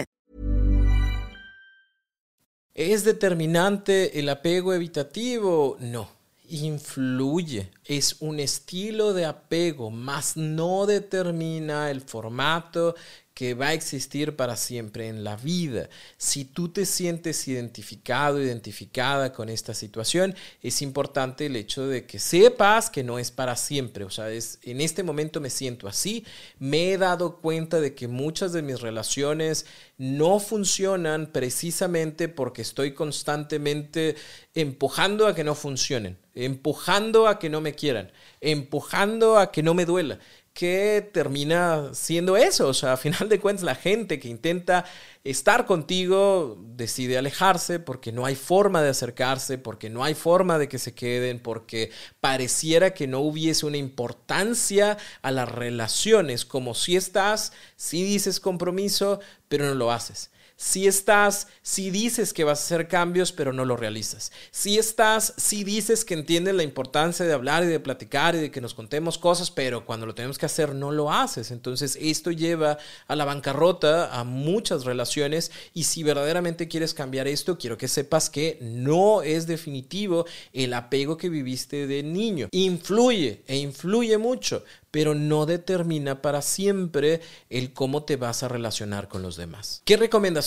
¿Es 2.73 3.03
determinante 3.03 4.19
el 4.19 4.29
apego 4.29 4.73
evitativo? 4.73 5.77
No. 5.79 6.09
Influye. 6.49 7.69
Es 7.85 8.17
un 8.19 8.39
estilo 8.39 9.13
de 9.13 9.25
apego, 9.25 9.89
más 9.91 10.37
no 10.37 10.85
determina 10.85 11.89
el 11.89 12.01
formato 12.01 12.95
que 13.33 13.53
va 13.53 13.69
a 13.69 13.73
existir 13.73 14.35
para 14.35 14.55
siempre 14.55 15.07
en 15.07 15.23
la 15.23 15.35
vida. 15.35 15.89
Si 16.17 16.43
tú 16.45 16.69
te 16.69 16.85
sientes 16.85 17.47
identificado, 17.47 18.39
identificada 18.39 19.31
con 19.31 19.49
esta 19.49 19.73
situación, 19.73 20.35
es 20.61 20.81
importante 20.81 21.45
el 21.45 21.55
hecho 21.55 21.87
de 21.87 22.05
que 22.05 22.19
sepas 22.19 22.89
que 22.89 23.03
no 23.03 23.19
es 23.19 23.31
para 23.31 23.55
siempre. 23.55 24.03
O 24.03 24.09
sea, 24.09 24.29
es, 24.29 24.59
en 24.63 24.81
este 24.81 25.01
momento 25.01 25.39
me 25.39 25.49
siento 25.49 25.87
así, 25.87 26.25
me 26.59 26.91
he 26.91 26.97
dado 26.97 27.37
cuenta 27.37 27.79
de 27.79 27.95
que 27.95 28.07
muchas 28.07 28.51
de 28.53 28.61
mis 28.61 28.81
relaciones 28.81 29.65
no 29.97 30.39
funcionan 30.39 31.27
precisamente 31.31 32.27
porque 32.27 32.61
estoy 32.61 32.93
constantemente 32.93 34.15
empujando 34.53 35.25
a 35.25 35.35
que 35.35 35.43
no 35.43 35.55
funcionen, 35.55 36.17
empujando 36.35 37.27
a 37.27 37.39
que 37.39 37.49
no 37.49 37.61
me 37.61 37.70
quieran, 37.73 38.11
empujando 38.39 39.37
a 39.37 39.51
que 39.51 39.63
no 39.63 39.73
me 39.73 39.85
duela 39.85 40.19
que 40.53 41.09
termina 41.13 41.93
siendo 41.93 42.35
eso. 42.35 42.67
O 42.67 42.73
sea, 42.73 42.93
a 42.93 42.97
final 42.97 43.29
de 43.29 43.39
cuentas, 43.39 43.63
la 43.63 43.75
gente 43.75 44.19
que 44.19 44.27
intenta 44.27 44.85
estar 45.23 45.65
contigo 45.65 46.57
decide 46.75 47.17
alejarse 47.17 47.79
porque 47.79 48.11
no 48.11 48.25
hay 48.25 48.35
forma 48.35 48.81
de 48.81 48.89
acercarse, 48.89 49.57
porque 49.57 49.89
no 49.89 50.03
hay 50.03 50.13
forma 50.13 50.57
de 50.57 50.67
que 50.67 50.79
se 50.79 50.93
queden, 50.93 51.39
porque 51.39 51.91
pareciera 52.19 52.93
que 52.93 53.07
no 53.07 53.19
hubiese 53.19 53.65
una 53.65 53.77
importancia 53.77 54.97
a 55.21 55.31
las 55.31 55.49
relaciones, 55.49 56.45
como 56.45 56.73
si 56.73 56.95
estás, 56.95 57.53
si 57.75 58.03
dices 58.03 58.39
compromiso, 58.39 59.19
pero 59.47 59.65
no 59.65 59.75
lo 59.75 59.91
haces. 59.91 60.31
Si 60.61 60.85
estás, 60.85 61.47
si 61.63 61.89
dices 61.89 62.33
que 62.33 62.43
vas 62.43 62.59
a 62.59 62.63
hacer 62.65 62.87
cambios, 62.87 63.31
pero 63.31 63.51
no 63.51 63.65
lo 63.65 63.77
realizas. 63.77 64.31
Si 64.51 64.77
estás, 64.77 65.33
si 65.35 65.63
dices 65.63 66.05
que 66.05 66.13
entiendes 66.13 66.53
la 66.53 66.61
importancia 66.61 67.25
de 67.25 67.33
hablar 67.33 67.63
y 67.63 67.67
de 67.67 67.79
platicar 67.79 68.35
y 68.35 68.41
de 68.41 68.51
que 68.51 68.61
nos 68.61 68.75
contemos 68.75 69.17
cosas, 69.17 69.49
pero 69.49 69.87
cuando 69.87 70.05
lo 70.05 70.13
tenemos 70.13 70.37
que 70.37 70.45
hacer 70.45 70.75
no 70.75 70.91
lo 70.91 71.11
haces. 71.11 71.49
Entonces 71.49 71.97
esto 71.99 72.29
lleva 72.29 72.77
a 73.07 73.15
la 73.15 73.25
bancarrota, 73.25 74.15
a 74.15 74.23
muchas 74.23 74.85
relaciones 74.85 75.51
y 75.73 75.85
si 75.85 76.03
verdaderamente 76.03 76.67
quieres 76.67 76.93
cambiar 76.93 77.27
esto, 77.27 77.57
quiero 77.57 77.79
que 77.79 77.87
sepas 77.87 78.29
que 78.29 78.59
no 78.61 79.23
es 79.23 79.47
definitivo 79.47 80.27
el 80.53 80.75
apego 80.75 81.17
que 81.17 81.29
viviste 81.29 81.87
de 81.87 82.03
niño. 82.03 82.49
Influye 82.51 83.41
e 83.47 83.57
influye 83.57 84.19
mucho, 84.19 84.63
pero 84.91 85.15
no 85.15 85.45
determina 85.45 86.21
para 86.21 86.41
siempre 86.41 87.21
el 87.49 87.73
cómo 87.73 88.03
te 88.03 88.17
vas 88.17 88.43
a 88.43 88.47
relacionar 88.47 89.07
con 89.07 89.21
los 89.21 89.37
demás. 89.37 89.81
¿Qué 89.85 89.97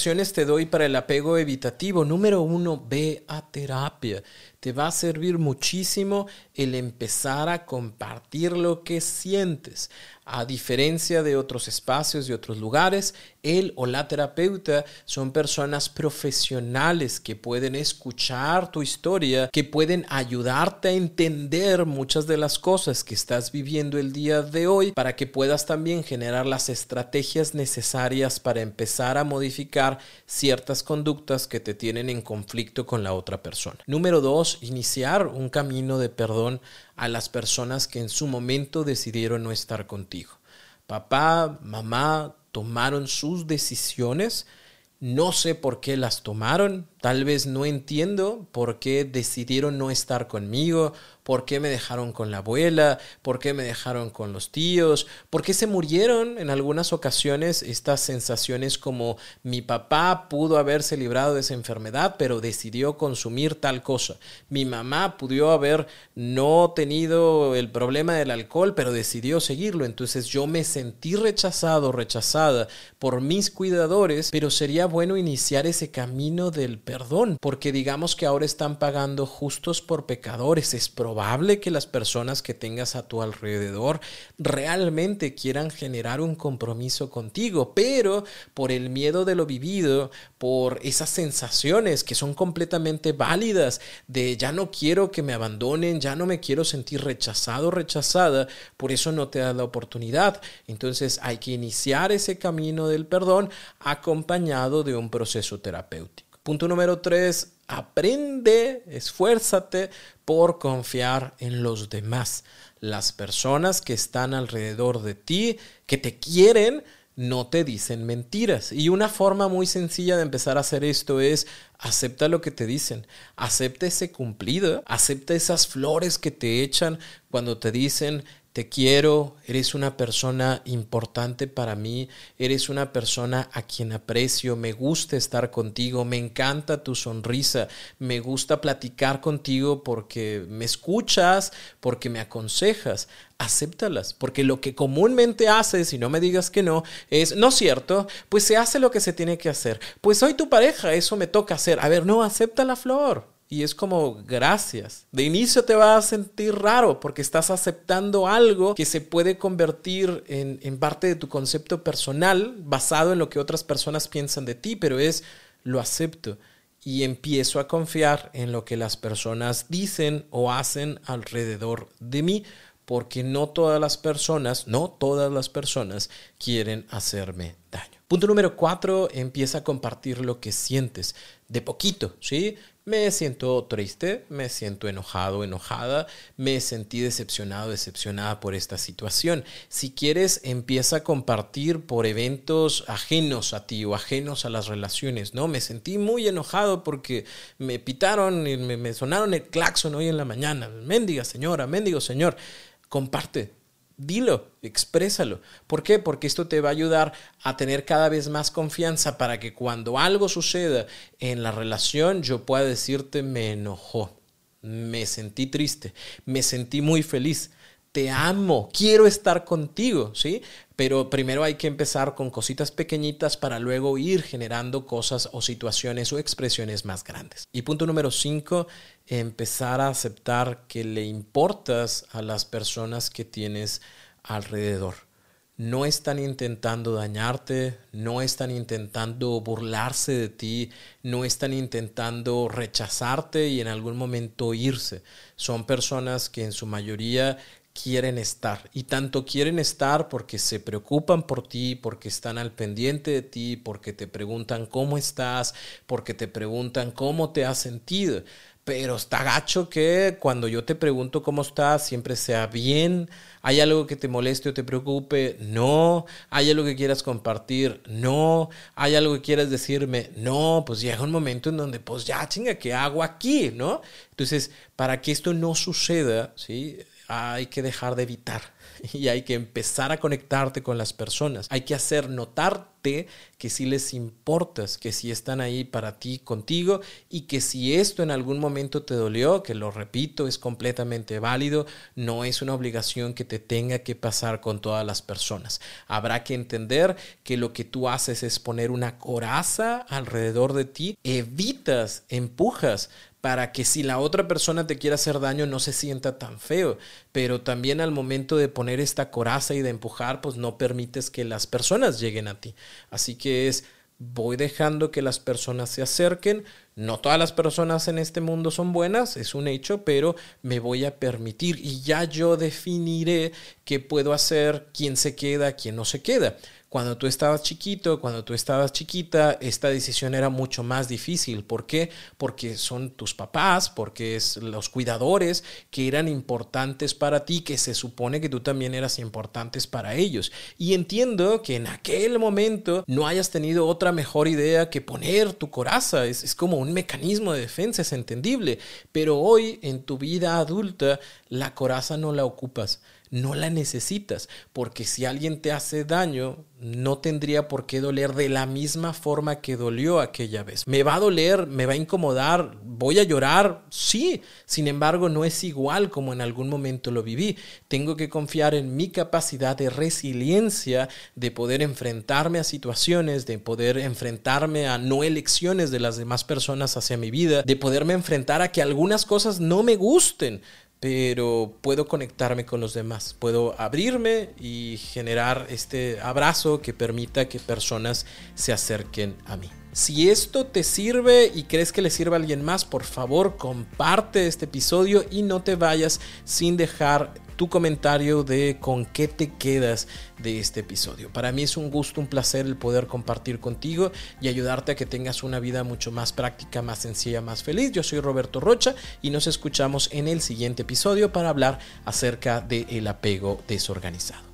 recomendaciones 0.05 0.35
te 0.35 0.45
doy 0.45 0.67
para 0.67 0.85
el 0.85 0.97
apego 0.97 1.39
evitativo? 1.39 2.05
Número 2.05 2.43
uno, 2.43 2.85
ve 2.87 3.25
a 3.27 3.51
terapia. 3.51 4.23
Te 4.65 4.73
va 4.73 4.87
a 4.87 4.93
servir 4.93 5.37
muchísimo 5.37 6.27
el 6.55 6.75
empezar 6.75 7.51
a 7.51 7.67
compartir 7.67 8.53
lo 8.53 8.83
que 8.83 9.03
sientes. 9.03 9.91
A 10.27 10.47
diferencia 10.47 11.23
de 11.23 11.37
otros 11.37 11.69
espacios 11.69 12.27
y 12.31 12.33
otros 12.33 12.57
lugares, 12.57 13.15
él 13.43 13.75
o 13.77 13.85
la 13.85 14.09
terapeuta 14.09 14.87
son 15.05 15.33
personas 15.33 15.91
profesionales 15.91 17.21
que 17.21 17.37
pueden 17.37 17.75
escuchar 17.75 18.73
tu 18.73 18.81
historia, 18.81 19.51
que 19.53 19.65
pueden 19.65 20.07
ayudarte 20.09 20.89
a 20.89 20.93
entender 20.93 21.85
muchas 21.85 22.27
de 22.27 22.39
las 22.39 22.59
cosas 22.59 23.05
que 23.05 23.15
estás 23.15 23.53
viviendo 23.53 23.99
el 23.99 24.15
día 24.15 24.41
de 24.41 24.67
hoy 24.67 24.93
para 24.93 25.15
que 25.15 25.27
puedas 25.27 25.67
también 25.67 26.03
generar 26.03 26.47
las 26.47 26.71
estrategias 26.71 27.55
necesarias 27.55 28.41
para 28.41 28.63
empezar 28.63 29.19
a 29.19 29.25
modificar 29.25 29.99
ciertas 30.25 30.83
conductas 30.83 31.47
que 31.47 31.61
te 31.61 31.75
tienen 31.75 32.09
en 32.09 32.23
conflicto 32.23 32.87
con 32.87 33.05
la 33.05 33.13
otra 33.13 33.43
persona. 33.43 33.77
Número 33.87 34.23
dos, 34.23 34.54
iniciar 34.63 35.27
un 35.27 35.49
camino 35.49 35.99
de 35.99 36.09
perdón 36.09 36.61
a 36.97 37.09
las 37.09 37.29
personas 37.29 37.89
que 37.89 38.01
en 38.01 38.09
su 38.09 38.27
momento 38.27 38.85
decidieron 38.85 39.43
no 39.43 39.53
estar 39.53 39.87
contigo. 39.87 40.33
Papá, 40.87 41.59
mamá 41.63 42.37
tomaron 42.53 43.09
sus 43.09 43.47
decisiones, 43.47 44.47
no 45.01 45.33
sé 45.33 45.55
por 45.55 45.81
qué 45.81 45.97
las 45.97 46.23
tomaron, 46.23 46.89
tal 47.05 47.27
vez 47.27 47.45
no 47.45 47.67
entiendo 47.67 48.47
por 48.51 48.79
qué 48.79 49.05
decidieron 49.05 49.77
no 49.77 49.91
estar 49.91 50.27
conmigo 50.27 50.95
por 51.25 51.47
qué 51.47 51.59
me 51.59 51.71
dejaron 51.71 52.13
con 52.13 52.31
la 52.31 52.39
abuela, 52.39 52.99
por 53.23 53.39
qué 53.39 53.55
me 53.55 53.65
dejaron 53.65 54.11
con 54.11 54.33
los 54.33 54.53
tíos, 54.53 55.07
por 55.31 55.43
qué 55.43 55.55
se 55.55 55.67
murieron 55.67 56.39
en 56.39 56.51
algunas 56.51 56.93
ocasiones 56.93 57.63
estas 57.63 58.01
sensaciones 58.01 58.79
como 58.79 59.17
mi 59.43 59.63
papá 59.63 60.29
pudo 60.29 60.59
haberse 60.59 60.97
librado 60.97 61.35
de 61.35 61.41
esa 61.41 61.55
enfermedad, 61.55 62.17
pero 62.19 62.41
decidió 62.41 62.99
consumir 62.99 63.55
tal 63.55 63.83
cosa. 63.83 64.17
Mi 64.51 64.67
mamá 64.67 65.17
pudo 65.17 65.51
haber 65.51 65.87
no 66.15 66.75
tenido 66.77 67.57
el 67.57 67.71
problema 67.71 68.15
del 68.15 68.31
alcohol, 68.31 68.75
pero 68.75 68.93
decidió 68.93 69.41
seguirlo. 69.41 69.87
Entonces 69.87 70.27
yo 70.27 70.47
me 70.47 70.63
sentí 70.63 71.17
rechazado, 71.17 71.91
rechazada 71.91 72.69
por 72.99 73.23
mis 73.23 73.51
cuidadores, 73.51 74.31
pero 74.31 74.51
sería 74.51 74.85
bueno 74.85 75.17
iniciar 75.17 75.67
ese 75.67 75.91
camino 75.91 76.51
del 76.51 76.79
perdón, 76.79 76.94
porque 77.41 77.73
digamos 77.73 78.15
que 78.15 78.27
ahora 78.27 78.45
están 78.45 78.79
pagando 78.79 79.27
justos 79.27 79.83
por 79.83 80.07
pecadores. 80.07 80.75
Es 80.75 80.89
probable 80.89 81.61
que 81.61 81.71
las 81.71 81.87
personas 81.87 82.43
que 82.43 82.55
tengas 82.55 82.95
a 82.95 83.09
tu 83.09 83.23
alrededor 83.23 84.01
realmente 84.39 85.35
quieran 85.35 85.71
generar 85.71 86.21
un 86.21 86.35
compromiso 86.37 87.11
contigo, 87.11 87.75
pero 87.75 88.25
por 88.55 88.71
el 88.71 88.91
miedo 88.91 89.25
de 89.25 89.35
lo 89.35 89.47
vivido, 89.47 90.11
por 90.39 90.79
esas 90.83 91.11
sensaciones 91.11 92.05
que 92.05 92.15
son 92.15 92.35
completamente 92.35 93.13
válidas 93.13 93.81
de 94.07 94.37
ya 94.37 94.53
no 94.53 94.71
quiero 94.71 95.11
que 95.11 95.23
me 95.23 95.33
abandonen, 95.33 96.01
ya 96.01 96.15
no 96.15 96.27
me 96.27 96.41
quiero 96.41 96.65
sentir 96.65 97.03
rechazado, 97.03 97.71
rechazada, 97.71 98.47
por 98.77 98.93
eso 98.93 99.11
no 99.11 99.29
te 99.29 99.41
das 99.41 99.57
la 99.57 99.65
oportunidad. 99.65 100.41
Entonces 100.67 101.19
hay 101.23 101.39
que 101.39 101.53
iniciar 101.53 102.13
ese 102.13 102.39
camino 102.39 102.89
del 102.89 103.07
perdón 103.07 103.51
acompañado 103.81 104.85
de 104.85 104.97
un 104.97 105.11
proceso 105.11 105.61
terapéutico. 105.61 106.24
Punto 106.45 106.69
número 106.69 106.99
tres, 106.99 107.53
aprende, 107.69 108.83
esfuérzate 108.87 109.89
por 110.27 110.59
confiar 110.59 111.35
en 111.39 111.63
los 111.63 111.89
demás. 111.89 112.45
Las 112.81 113.13
personas 113.13 113.81
que 113.81 113.95
están 113.95 114.35
alrededor 114.35 115.01
de 115.01 115.15
ti, 115.15 115.57
que 115.87 115.97
te 115.97 116.19
quieren, 116.19 116.85
no 117.17 117.47
te 117.47 117.65
dicen 117.65 118.05
mentiras. 118.05 118.73
Y 118.73 118.91
una 118.91 119.09
forma 119.09 119.49
muy 119.49 119.67
sencilla 119.67 120.19
de 120.19 120.23
empezar 120.23 120.59
a 120.59 120.61
hacer 120.61 120.85
esto 120.85 121.19
es 121.19 121.47
acepta 121.79 122.29
lo 122.29 122.43
que 122.43 122.51
te 122.51 122.67
dicen, 122.67 123.07
acepta 123.37 123.87
ese 123.87 124.13
cumplido, 124.13 124.83
acepta 124.85 125.33
esas 125.33 125.67
flores 125.67 126.19
que 126.19 126.31
te 126.31 126.63
echan 126.63 126.99
cuando 127.31 127.57
te 127.57 127.73
dicen 127.73 128.23
te 128.55 128.69
quiero, 128.69 129.35
eres 129.49 129.75
una 129.75 129.97
persona 129.97 130.63
importante 130.65 131.49
para 131.49 131.75
mí, 131.75 132.09
eres 132.39 132.69
una 132.69 132.93
persona 132.93 133.51
a 133.53 133.63
quien 133.63 133.93
aprecio, 133.93 134.55
me 134.55 134.71
gusta 134.71 135.17
estar 135.17 135.51
contigo, 135.51 136.05
me 136.05 136.19
encanta 136.19 136.85
tu 136.85 136.95
sonrisa, 136.95 137.67
me 137.99 138.21
gusta 138.21 138.61
platicar 138.61 139.21
contigo 139.21 139.83
porque 139.83 140.47
me 140.49 140.65
escuchas, 140.65 141.53
porque 141.81 142.09
me 142.09 142.21
aconsejas. 142.21 143.09
Acéptalas, 143.39 144.15
porque 144.15 144.45
lo 144.45 144.61
que 144.61 144.77
comúnmente 144.77 145.49
haces, 145.49 145.93
y 145.93 145.99
no 145.99 146.09
me 146.09 146.21
digas 146.21 146.53
que 146.53 146.63
no, 146.63 146.85
es, 147.11 147.35
no 147.35 147.51
cierto, 147.51 148.07
pues 148.29 148.45
se 148.45 148.57
hace 148.57 148.79
lo 148.79 148.93
que 148.93 149.01
se 149.01 149.13
tiene 149.13 149.37
que 149.37 149.49
hacer. 149.49 149.81
Pues 150.01 150.19
soy 150.19 150.35
tu 150.35 150.49
pareja, 150.49 150.95
eso 150.95 151.17
me 151.17 151.27
toca 151.27 151.57
hacer. 151.57 151.81
A 151.81 151.89
ver, 151.89 152.07
no, 152.07 152.23
acepta 152.23 152.65
la 152.65 152.77
flor 152.77 153.34
y 153.49 153.63
es 153.63 153.75
como 153.75 154.23
gracias. 154.25 155.07
De 155.13 155.23
inicio 155.23 155.65
te 155.65 155.75
vas 155.75 156.05
a 156.05 156.09
sentir 156.09 156.55
raro 156.55 157.01
porque 157.01 157.23
estás 157.23 157.51
aceptando 157.51 158.27
algo 158.27 158.75
que 158.75 158.85
se 158.85 159.01
puede 159.01 159.39
convertir 159.39 160.25
en, 160.27 160.59
en, 160.63 160.79
parte 160.79 161.07
de 161.07 161.15
tu 161.15 161.29
concepto 161.29 161.85
personal 161.85 162.55
basado 162.59 163.13
en 163.13 163.19
lo 163.19 163.29
que 163.29 163.39
otras 163.39 163.65
personas 163.65 164.09
piensan 164.09 164.45
de 164.45 164.55
ti, 164.55 164.77
pero 164.77 164.99
es 164.99 165.25
lo 165.63 165.81
acepto 165.81 166.39
y 166.85 167.03
empiezo 167.03 167.59
a 167.61 167.67
confiar 167.67 168.31
en 168.35 168.53
lo 168.53 168.65
que 168.65 168.77
las 168.77 168.97
personas 168.97 169.67
dicen 169.69 170.27
o 170.31 170.53
hacen 170.53 171.01
alrededor 171.07 171.89
de 171.99 172.23
mí 172.23 172.45
porque 172.85 173.23
no 173.23 173.49
todas 173.49 173.81
las 173.81 173.97
personas, 173.97 174.67
no 174.69 174.91
todas 174.91 175.33
las 175.33 175.49
personas 175.49 176.11
quieren 176.39 176.87
hacerme 176.91 177.57
daño. 177.71 177.99
Punto 178.07 178.27
número 178.27 178.57
cuatro, 178.57 179.09
empieza 179.11 179.59
a 179.59 179.65
compartir 179.65 180.21
lo 180.21 180.39
que 180.39 180.53
sientes, 180.53 181.15
de 181.49 181.63
poquito, 181.63 182.17
¿sí? 182.21 182.57
Me 182.87 183.11
siento 183.13 183.65
triste, 183.65 184.27
me 184.29 184.51
siento 184.51 184.89
enojado, 184.89 185.43
enojada, 185.43 186.07
me 186.37 186.61
sentí 186.61 187.01
decepcionado, 187.01 187.71
decepcionada 187.71 188.41
por 188.41 188.55
esta 188.55 188.77
situación. 188.77 189.43
Si 189.71 189.93
quieres, 189.93 190.43
empieza 190.45 190.97
a 190.97 191.03
compartir 191.03 191.87
por 191.87 192.05
eventos 192.05 192.85
ajenos 192.87 193.55
a 193.55 193.67
ti 193.67 193.87
o 193.87 193.95
ajenos 193.95 194.45
a 194.45 194.51
las 194.51 194.67
relaciones, 194.67 195.33
¿no? 195.33 195.49
Me 195.49 195.63
sentí 195.63 195.97
muy 195.97 196.29
enojado 196.29 196.85
porque 196.85 197.25
me 197.57 197.79
pitaron 197.79 198.47
y 198.47 198.59
me, 198.59 198.93
sonaron 198.93 199.33
el 199.33 199.45
claxon 199.45 199.95
hoy 199.95 200.09
en 200.09 200.19
la 200.19 200.27
mañana. 200.27 200.69
Mendiga 200.69 201.25
señora, 201.25 201.67
mendigo 201.67 202.03
señor. 202.03 202.37
Comparte, 202.91 203.55
Dilo, 203.97 204.51
exprésalo. 204.63 205.41
¿Por 205.67 205.85
qué? 205.85 206.01
Porque 206.01 206.27
esto 206.27 206.49
te 206.49 206.61
va 206.61 206.71
a 206.71 206.73
ayudar 206.73 207.13
a 207.43 207.57
tener 207.57 207.85
cada 207.85 208.09
vez 208.09 208.29
más 208.29 208.51
confianza 208.51 209.19
para 209.19 209.39
que 209.39 209.55
cuando 209.55 209.99
algo 209.99 210.29
suceda 210.29 210.87
en 211.21 211.45
la 211.45 211.53
relación 211.53 212.23
yo 212.23 212.45
pueda 212.45 212.65
decirte 212.65 213.23
me 213.23 213.53
enojó, 213.53 214.21
me 214.63 215.07
sentí 215.07 215.47
triste, 215.47 215.95
me 216.25 216.43
sentí 216.43 216.81
muy 216.81 217.05
feliz, 217.05 217.53
te 217.93 218.11
amo, 218.11 218.69
quiero 218.77 219.07
estar 219.07 219.45
contigo, 219.45 220.13
¿sí? 220.17 220.43
Pero 220.77 221.09
primero 221.09 221.45
hay 221.45 221.55
que 221.55 221.69
empezar 221.69 222.15
con 222.17 222.31
cositas 222.31 222.73
pequeñitas 222.73 223.37
para 223.37 223.61
luego 223.61 223.97
ir 223.97 224.23
generando 224.23 224.87
cosas 224.87 225.29
o 225.33 225.41
situaciones 225.41 226.13
o 226.13 226.19
expresiones 226.19 226.85
más 226.85 227.05
grandes. 227.05 227.47
Y 227.53 227.63
punto 227.63 227.87
número 227.87 228.11
cinco, 228.11 228.67
empezar 229.07 229.81
a 229.81 229.89
aceptar 229.89 230.67
que 230.67 230.83
le 230.83 231.05
importas 231.05 232.07
a 232.11 232.23
las 232.23 232.45
personas 232.45 233.09
que 233.09 233.25
tienes 233.25 233.83
alrededor. 234.25 234.95
No 235.57 235.85
están 235.85 236.19
intentando 236.19 236.95
dañarte, 236.95 237.79
no 237.93 238.23
están 238.23 238.51
intentando 238.51 239.41
burlarse 239.41 240.11
de 240.11 240.29
ti, 240.29 240.73
no 241.05 241.25
están 241.25 241.53
intentando 241.53 242.49
rechazarte 242.49 243.47
y 243.47 243.61
en 243.61 243.69
algún 243.69 243.97
momento 243.97 244.53
irse. 244.53 245.05
Son 245.37 245.65
personas 245.65 246.29
que 246.29 246.43
en 246.43 246.51
su 246.51 246.67
mayoría 246.67 247.39
quieren 247.75 248.19
estar. 248.19 248.71
Y 248.73 248.85
tanto 248.85 249.25
quieren 249.27 249.59
estar 249.59 250.09
porque 250.09 250.39
se 250.39 250.61
preocupan 250.61 251.25
por 251.27 251.47
ti, 251.47 251.75
porque 251.75 252.09
están 252.09 252.39
al 252.39 252.53
pendiente 252.53 253.11
de 253.11 253.23
ti, 253.23 253.57
porque 253.57 253.93
te 253.93 254.07
preguntan 254.07 254.67
cómo 254.67 254.97
estás, 254.97 255.55
porque 255.87 256.15
te 256.15 256.29
preguntan 256.29 256.93
cómo 256.93 257.31
te 257.33 257.45
has 257.45 257.59
sentido. 257.59 258.23
Pero 258.65 258.97
está 258.97 259.23
gacho 259.23 259.69
que 259.69 260.17
cuando 260.21 260.49
yo 260.49 260.65
te 260.65 260.75
pregunto 260.75 261.23
cómo 261.23 261.43
estás, 261.43 261.87
siempre 261.87 262.17
sea 262.17 262.47
bien. 262.47 263.11
¿Hay 263.43 263.61
algo 263.61 263.87
que 263.87 263.97
te 263.97 264.09
moleste 264.09 264.49
o 264.49 264.55
te 264.55 264.65
preocupe? 264.65 265.37
No. 265.41 266.07
¿Hay 266.31 266.51
algo 266.51 266.65
que 266.65 266.77
quieras 266.77 267.03
compartir? 267.03 267.83
No. 267.87 268.49
¿Hay 268.75 268.95
algo 268.95 269.15
que 269.15 269.21
quieras 269.21 269.51
decirme? 269.51 270.13
No. 270.17 270.65
Pues 270.67 270.81
llega 270.81 271.03
un 271.03 271.11
momento 271.11 271.51
en 271.51 271.59
donde, 271.59 271.79
pues 271.81 272.07
ya, 272.07 272.27
chinga, 272.29 272.55
¿qué 272.55 272.73
hago 272.73 273.03
aquí? 273.03 273.51
¿No? 273.55 273.83
Entonces, 274.11 274.51
para 274.77 275.01
que 275.03 275.13
esto 275.13 275.35
no 275.35 275.55
suceda, 275.55 276.33
¿sí? 276.37 276.79
Hay 277.09 277.47
que 277.47 277.63
dejar 277.63 277.97
de 277.97 278.05
evitar 278.05 278.43
y 278.93 279.09
hay 279.09 279.23
que 279.23 279.35
empezar 279.35 279.93
a 279.93 279.99
conectarte 279.99 280.63
con 280.63 280.79
las 280.79 280.93
personas. 280.93 281.47
Hay 281.51 281.63
que 281.63 281.75
hacer 281.75 282.09
notarte 282.11 283.09
que 283.39 283.49
si 283.49 283.65
les 283.65 283.95
importas, 283.95 284.77
que 284.77 284.93
si 284.93 285.11
están 285.11 285.41
ahí 285.41 285.65
para 285.65 285.99
ti, 285.99 286.19
contigo 286.19 286.81
y 287.09 287.23
que 287.23 287.41
si 287.41 287.75
esto 287.75 288.03
en 288.03 288.11
algún 288.11 288.39
momento 288.39 288.83
te 288.83 288.95
dolió, 288.95 289.43
que 289.43 289.55
lo 289.55 289.71
repito, 289.71 290.29
es 290.29 290.39
completamente 290.39 291.19
válido, 291.19 291.67
no 291.95 292.25
es 292.25 292.43
una 292.43 292.53
obligación 292.53 293.15
que 293.15 293.25
te 293.25 293.39
tenga 293.39 293.79
que 293.79 293.95
pasar 293.95 294.43
con 294.43 294.61
todas 294.61 294.85
las 294.85 295.01
personas. 295.01 295.63
Habrá 295.87 296.25
que 296.25 296.35
entender 296.35 296.97
que 297.23 297.39
lo 297.39 297.55
que 297.55 297.65
tú 297.65 297.89
haces 297.89 298.23
es 298.23 298.39
poner 298.39 298.71
una 298.71 298.99
coraza 298.99 299.79
alrededor 299.89 300.53
de 300.53 300.67
ti, 300.67 300.99
evitas, 301.03 302.05
empujas 302.09 302.91
para 303.25 303.53
que 303.53 303.65
si 303.65 303.83
la 303.83 304.01
otra 304.01 304.29
persona 304.29 304.67
te 304.67 304.77
quiere 304.77 304.97
hacer 304.97 305.19
daño 305.19 305.47
no 305.47 305.59
se 305.59 305.73
sienta 305.73 306.19
tan 306.19 306.39
feo, 306.39 306.77
pero 307.11 307.41
también 307.41 307.81
al 307.81 307.91
momento 307.91 308.37
de 308.37 308.51
poner 308.51 308.81
esta 308.81 309.11
coraza 309.11 309.55
y 309.55 309.63
de 309.63 309.71
empujar, 309.71 310.21
pues 310.21 310.37
no 310.37 310.59
permites 310.59 311.09
que 311.09 311.25
las 311.25 311.47
personas 311.47 311.99
lleguen 312.01 312.29
a 312.29 312.39
ti. 312.39 312.55
Así 312.91 313.15
que 313.15 313.49
es, 313.49 313.65
voy 313.99 314.37
dejando 314.37 314.91
que 314.91 315.01
las 315.01 315.21
personas 315.21 315.71
se 315.71 315.81
acerquen, 315.81 316.45
no 316.77 317.01
todas 317.01 317.19
las 317.19 317.33
personas 317.33 317.89
en 317.89 317.99
este 317.99 318.21
mundo 318.21 318.51
son 318.51 318.75
buenas, 318.75 319.17
es 319.17 319.35
un 319.35 319.49
hecho, 319.49 319.85
pero 319.85 320.17
me 320.43 320.61
voy 320.61 320.85
a 320.85 320.99
permitir 320.99 321.59
y 321.61 321.81
ya 321.81 322.05
yo 322.05 322.37
definiré 322.37 323.33
qué 323.65 323.81
puedo 323.81 324.13
hacer, 324.13 324.67
quién 324.75 324.99
se 324.99 325.17
queda, 325.17 325.57
quién 325.57 325.77
no 325.77 325.87
se 325.87 326.03
queda. 326.03 326.37
Cuando 326.75 326.99
tú 326.99 327.07
estabas 327.07 327.45
chiquito, 327.45 328.01
cuando 328.01 328.25
tú 328.25 328.35
estabas 328.35 328.73
chiquita, 328.73 329.39
esta 329.41 329.69
decisión 329.69 330.13
era 330.13 330.29
mucho 330.29 330.65
más 330.65 330.89
difícil. 330.89 331.45
¿Por 331.45 331.67
qué? 331.67 331.91
Porque 332.19 332.57
son 332.57 332.91
tus 332.91 333.15
papás, 333.15 333.71
porque 333.71 334.17
es 334.17 334.39
los 334.39 334.71
cuidadores 334.71 335.45
que 335.71 335.87
eran 335.87 336.09
importantes 336.09 336.93
para 336.93 337.25
ti, 337.25 337.43
que 337.43 337.59
se 337.59 337.75
supone 337.75 338.21
que 338.21 338.29
tú 338.29 338.41
también 338.41 338.75
eras 338.75 338.99
importantes 338.99 339.69
para 339.69 339.95
ellos. 339.95 340.33
Y 340.59 340.75
entiendo 340.75 341.43
que 341.43 341.55
en 341.55 341.69
aquel 341.69 342.19
momento 342.19 342.83
no 342.89 343.07
hayas 343.07 343.31
tenido 343.31 343.69
otra 343.69 343.93
mejor 343.93 344.27
idea 344.27 344.69
que 344.69 344.81
poner 344.81 345.33
tu 345.33 345.51
coraza. 345.51 346.07
Es, 346.07 346.25
es 346.25 346.35
como 346.35 346.57
un 346.57 346.73
mecanismo 346.73 347.35
de 347.35 347.43
defensa, 347.43 347.83
es 347.83 347.93
entendible. 347.93 348.59
Pero 348.91 349.21
hoy 349.21 349.61
en 349.63 349.85
tu 349.85 349.97
vida 349.97 350.39
adulta, 350.39 350.99
la 351.29 351.55
coraza 351.55 351.97
no 351.97 352.11
la 352.11 352.25
ocupas 352.25 352.81
no 353.15 353.37
la 353.37 353.49
necesitas, 353.49 354.29
porque 354.53 354.85
si 354.85 355.05
alguien 355.05 355.41
te 355.41 355.53
hace 355.53 355.85
daño, 355.85 356.45
no 356.59 356.99
tendría 356.99 357.47
por 357.47 357.65
qué 357.65 357.81
doler 357.81 358.15
de 358.15 358.29
la 358.29 358.45
misma 358.45 358.93
forma 358.93 359.41
que 359.41 359.57
dolió 359.57 360.01
aquella 360.01 360.43
vez. 360.43 360.67
Me 360.67 360.83
va 360.83 360.97
a 360.97 361.01
doler, 361.01 361.47
me 361.47 361.67
va 361.67 361.75
a 361.75 361.77
incomodar, 361.77 362.57
voy 362.65 362.99
a 362.99 363.05
llorar, 363.05 363.67
sí, 363.71 364.23
sin 364.47 364.67
embargo 364.67 365.09
no 365.09 365.25
es 365.25 365.45
igual 365.45 365.91
como 365.91 366.13
en 366.13 366.23
algún 366.23 366.49
momento 366.49 366.91
lo 366.91 367.05
viví. 367.05 367.37
Tengo 367.69 367.97
que 367.97 368.09
confiar 368.09 368.55
en 368.55 368.75
mi 368.75 368.89
capacidad 368.89 369.57
de 369.57 369.71
resiliencia, 369.71 370.89
de 371.15 371.31
poder 371.31 371.63
enfrentarme 371.63 372.41
a 372.41 372.45
situaciones, 372.45 373.27
de 373.27 373.39
poder 373.39 373.79
enfrentarme 373.79 374.67
a 374.67 374.79
no 374.79 375.05
elecciones 375.05 375.71
de 375.71 375.79
las 375.79 375.97
demás 375.97 376.25
personas 376.25 376.77
hacia 376.77 376.97
mi 376.97 377.13
vida, 377.13 377.43
de 377.43 377.57
poderme 377.57 377.93
enfrentar 377.93 378.43
a 378.43 378.51
que 378.51 378.61
algunas 378.61 379.05
cosas 379.05 379.39
no 379.39 379.63
me 379.63 379.77
gusten 379.77 380.43
pero 380.85 381.51
puedo 381.63 381.89
conectarme 381.89 382.45
con 382.45 382.61
los 382.61 382.75
demás, 382.75 383.17
puedo 383.19 383.59
abrirme 383.59 384.35
y 384.39 384.77
generar 384.77 385.47
este 385.49 385.99
abrazo 386.03 386.61
que 386.61 386.75
permita 386.75 387.27
que 387.27 387.41
personas 387.41 388.05
se 388.35 388.53
acerquen 388.53 389.17
a 389.25 389.39
mí. 389.39 389.49
Si 389.75 390.09
esto 390.09 390.47
te 390.47 390.63
sirve 390.63 391.33
y 391.35 391.43
crees 391.43 391.73
que 391.73 391.83
le 391.83 391.91
sirve 391.91 392.15
a 392.15 392.21
alguien 392.21 392.45
más, 392.45 392.65
por 392.65 392.85
favor 392.85 393.37
comparte 393.37 394.29
este 394.29 394.45
episodio 394.45 395.05
y 395.11 395.23
no 395.23 395.43
te 395.43 395.57
vayas 395.57 395.99
sin 396.25 396.57
dejar 396.57 397.13
tu 397.35 397.49
comentario 397.49 398.23
de 398.23 398.59
con 398.61 398.87
qué 398.87 399.09
te 399.09 399.33
quedas 399.33 399.89
de 400.23 400.39
este 400.39 400.61
episodio. 400.61 401.13
Para 401.13 401.33
mí 401.33 401.43
es 401.43 401.57
un 401.57 401.73
gusto, 401.73 402.01
un 402.01 402.07
placer 402.07 402.47
el 402.47 402.57
poder 402.57 402.87
compartir 402.87 403.41
contigo 403.41 403.91
y 404.21 404.29
ayudarte 404.29 404.71
a 404.71 404.77
que 404.77 404.87
tengas 404.87 405.25
una 405.25 405.41
vida 405.41 405.65
mucho 405.65 405.91
más 405.91 406.13
práctica, 406.13 406.63
más 406.63 406.79
sencilla, 406.79 407.21
más 407.21 407.43
feliz. 407.43 407.73
Yo 407.73 407.83
soy 407.83 407.99
Roberto 407.99 408.39
Rocha 408.39 408.77
y 409.03 409.11
nos 409.11 409.27
escuchamos 409.27 409.89
en 409.91 410.07
el 410.07 410.21
siguiente 410.21 410.63
episodio 410.63 411.13
para 411.13 411.31
hablar 411.31 411.59
acerca 411.85 412.41
del 412.41 412.67
el 412.71 412.87
apego 412.87 413.43
desorganizado. 413.49 414.34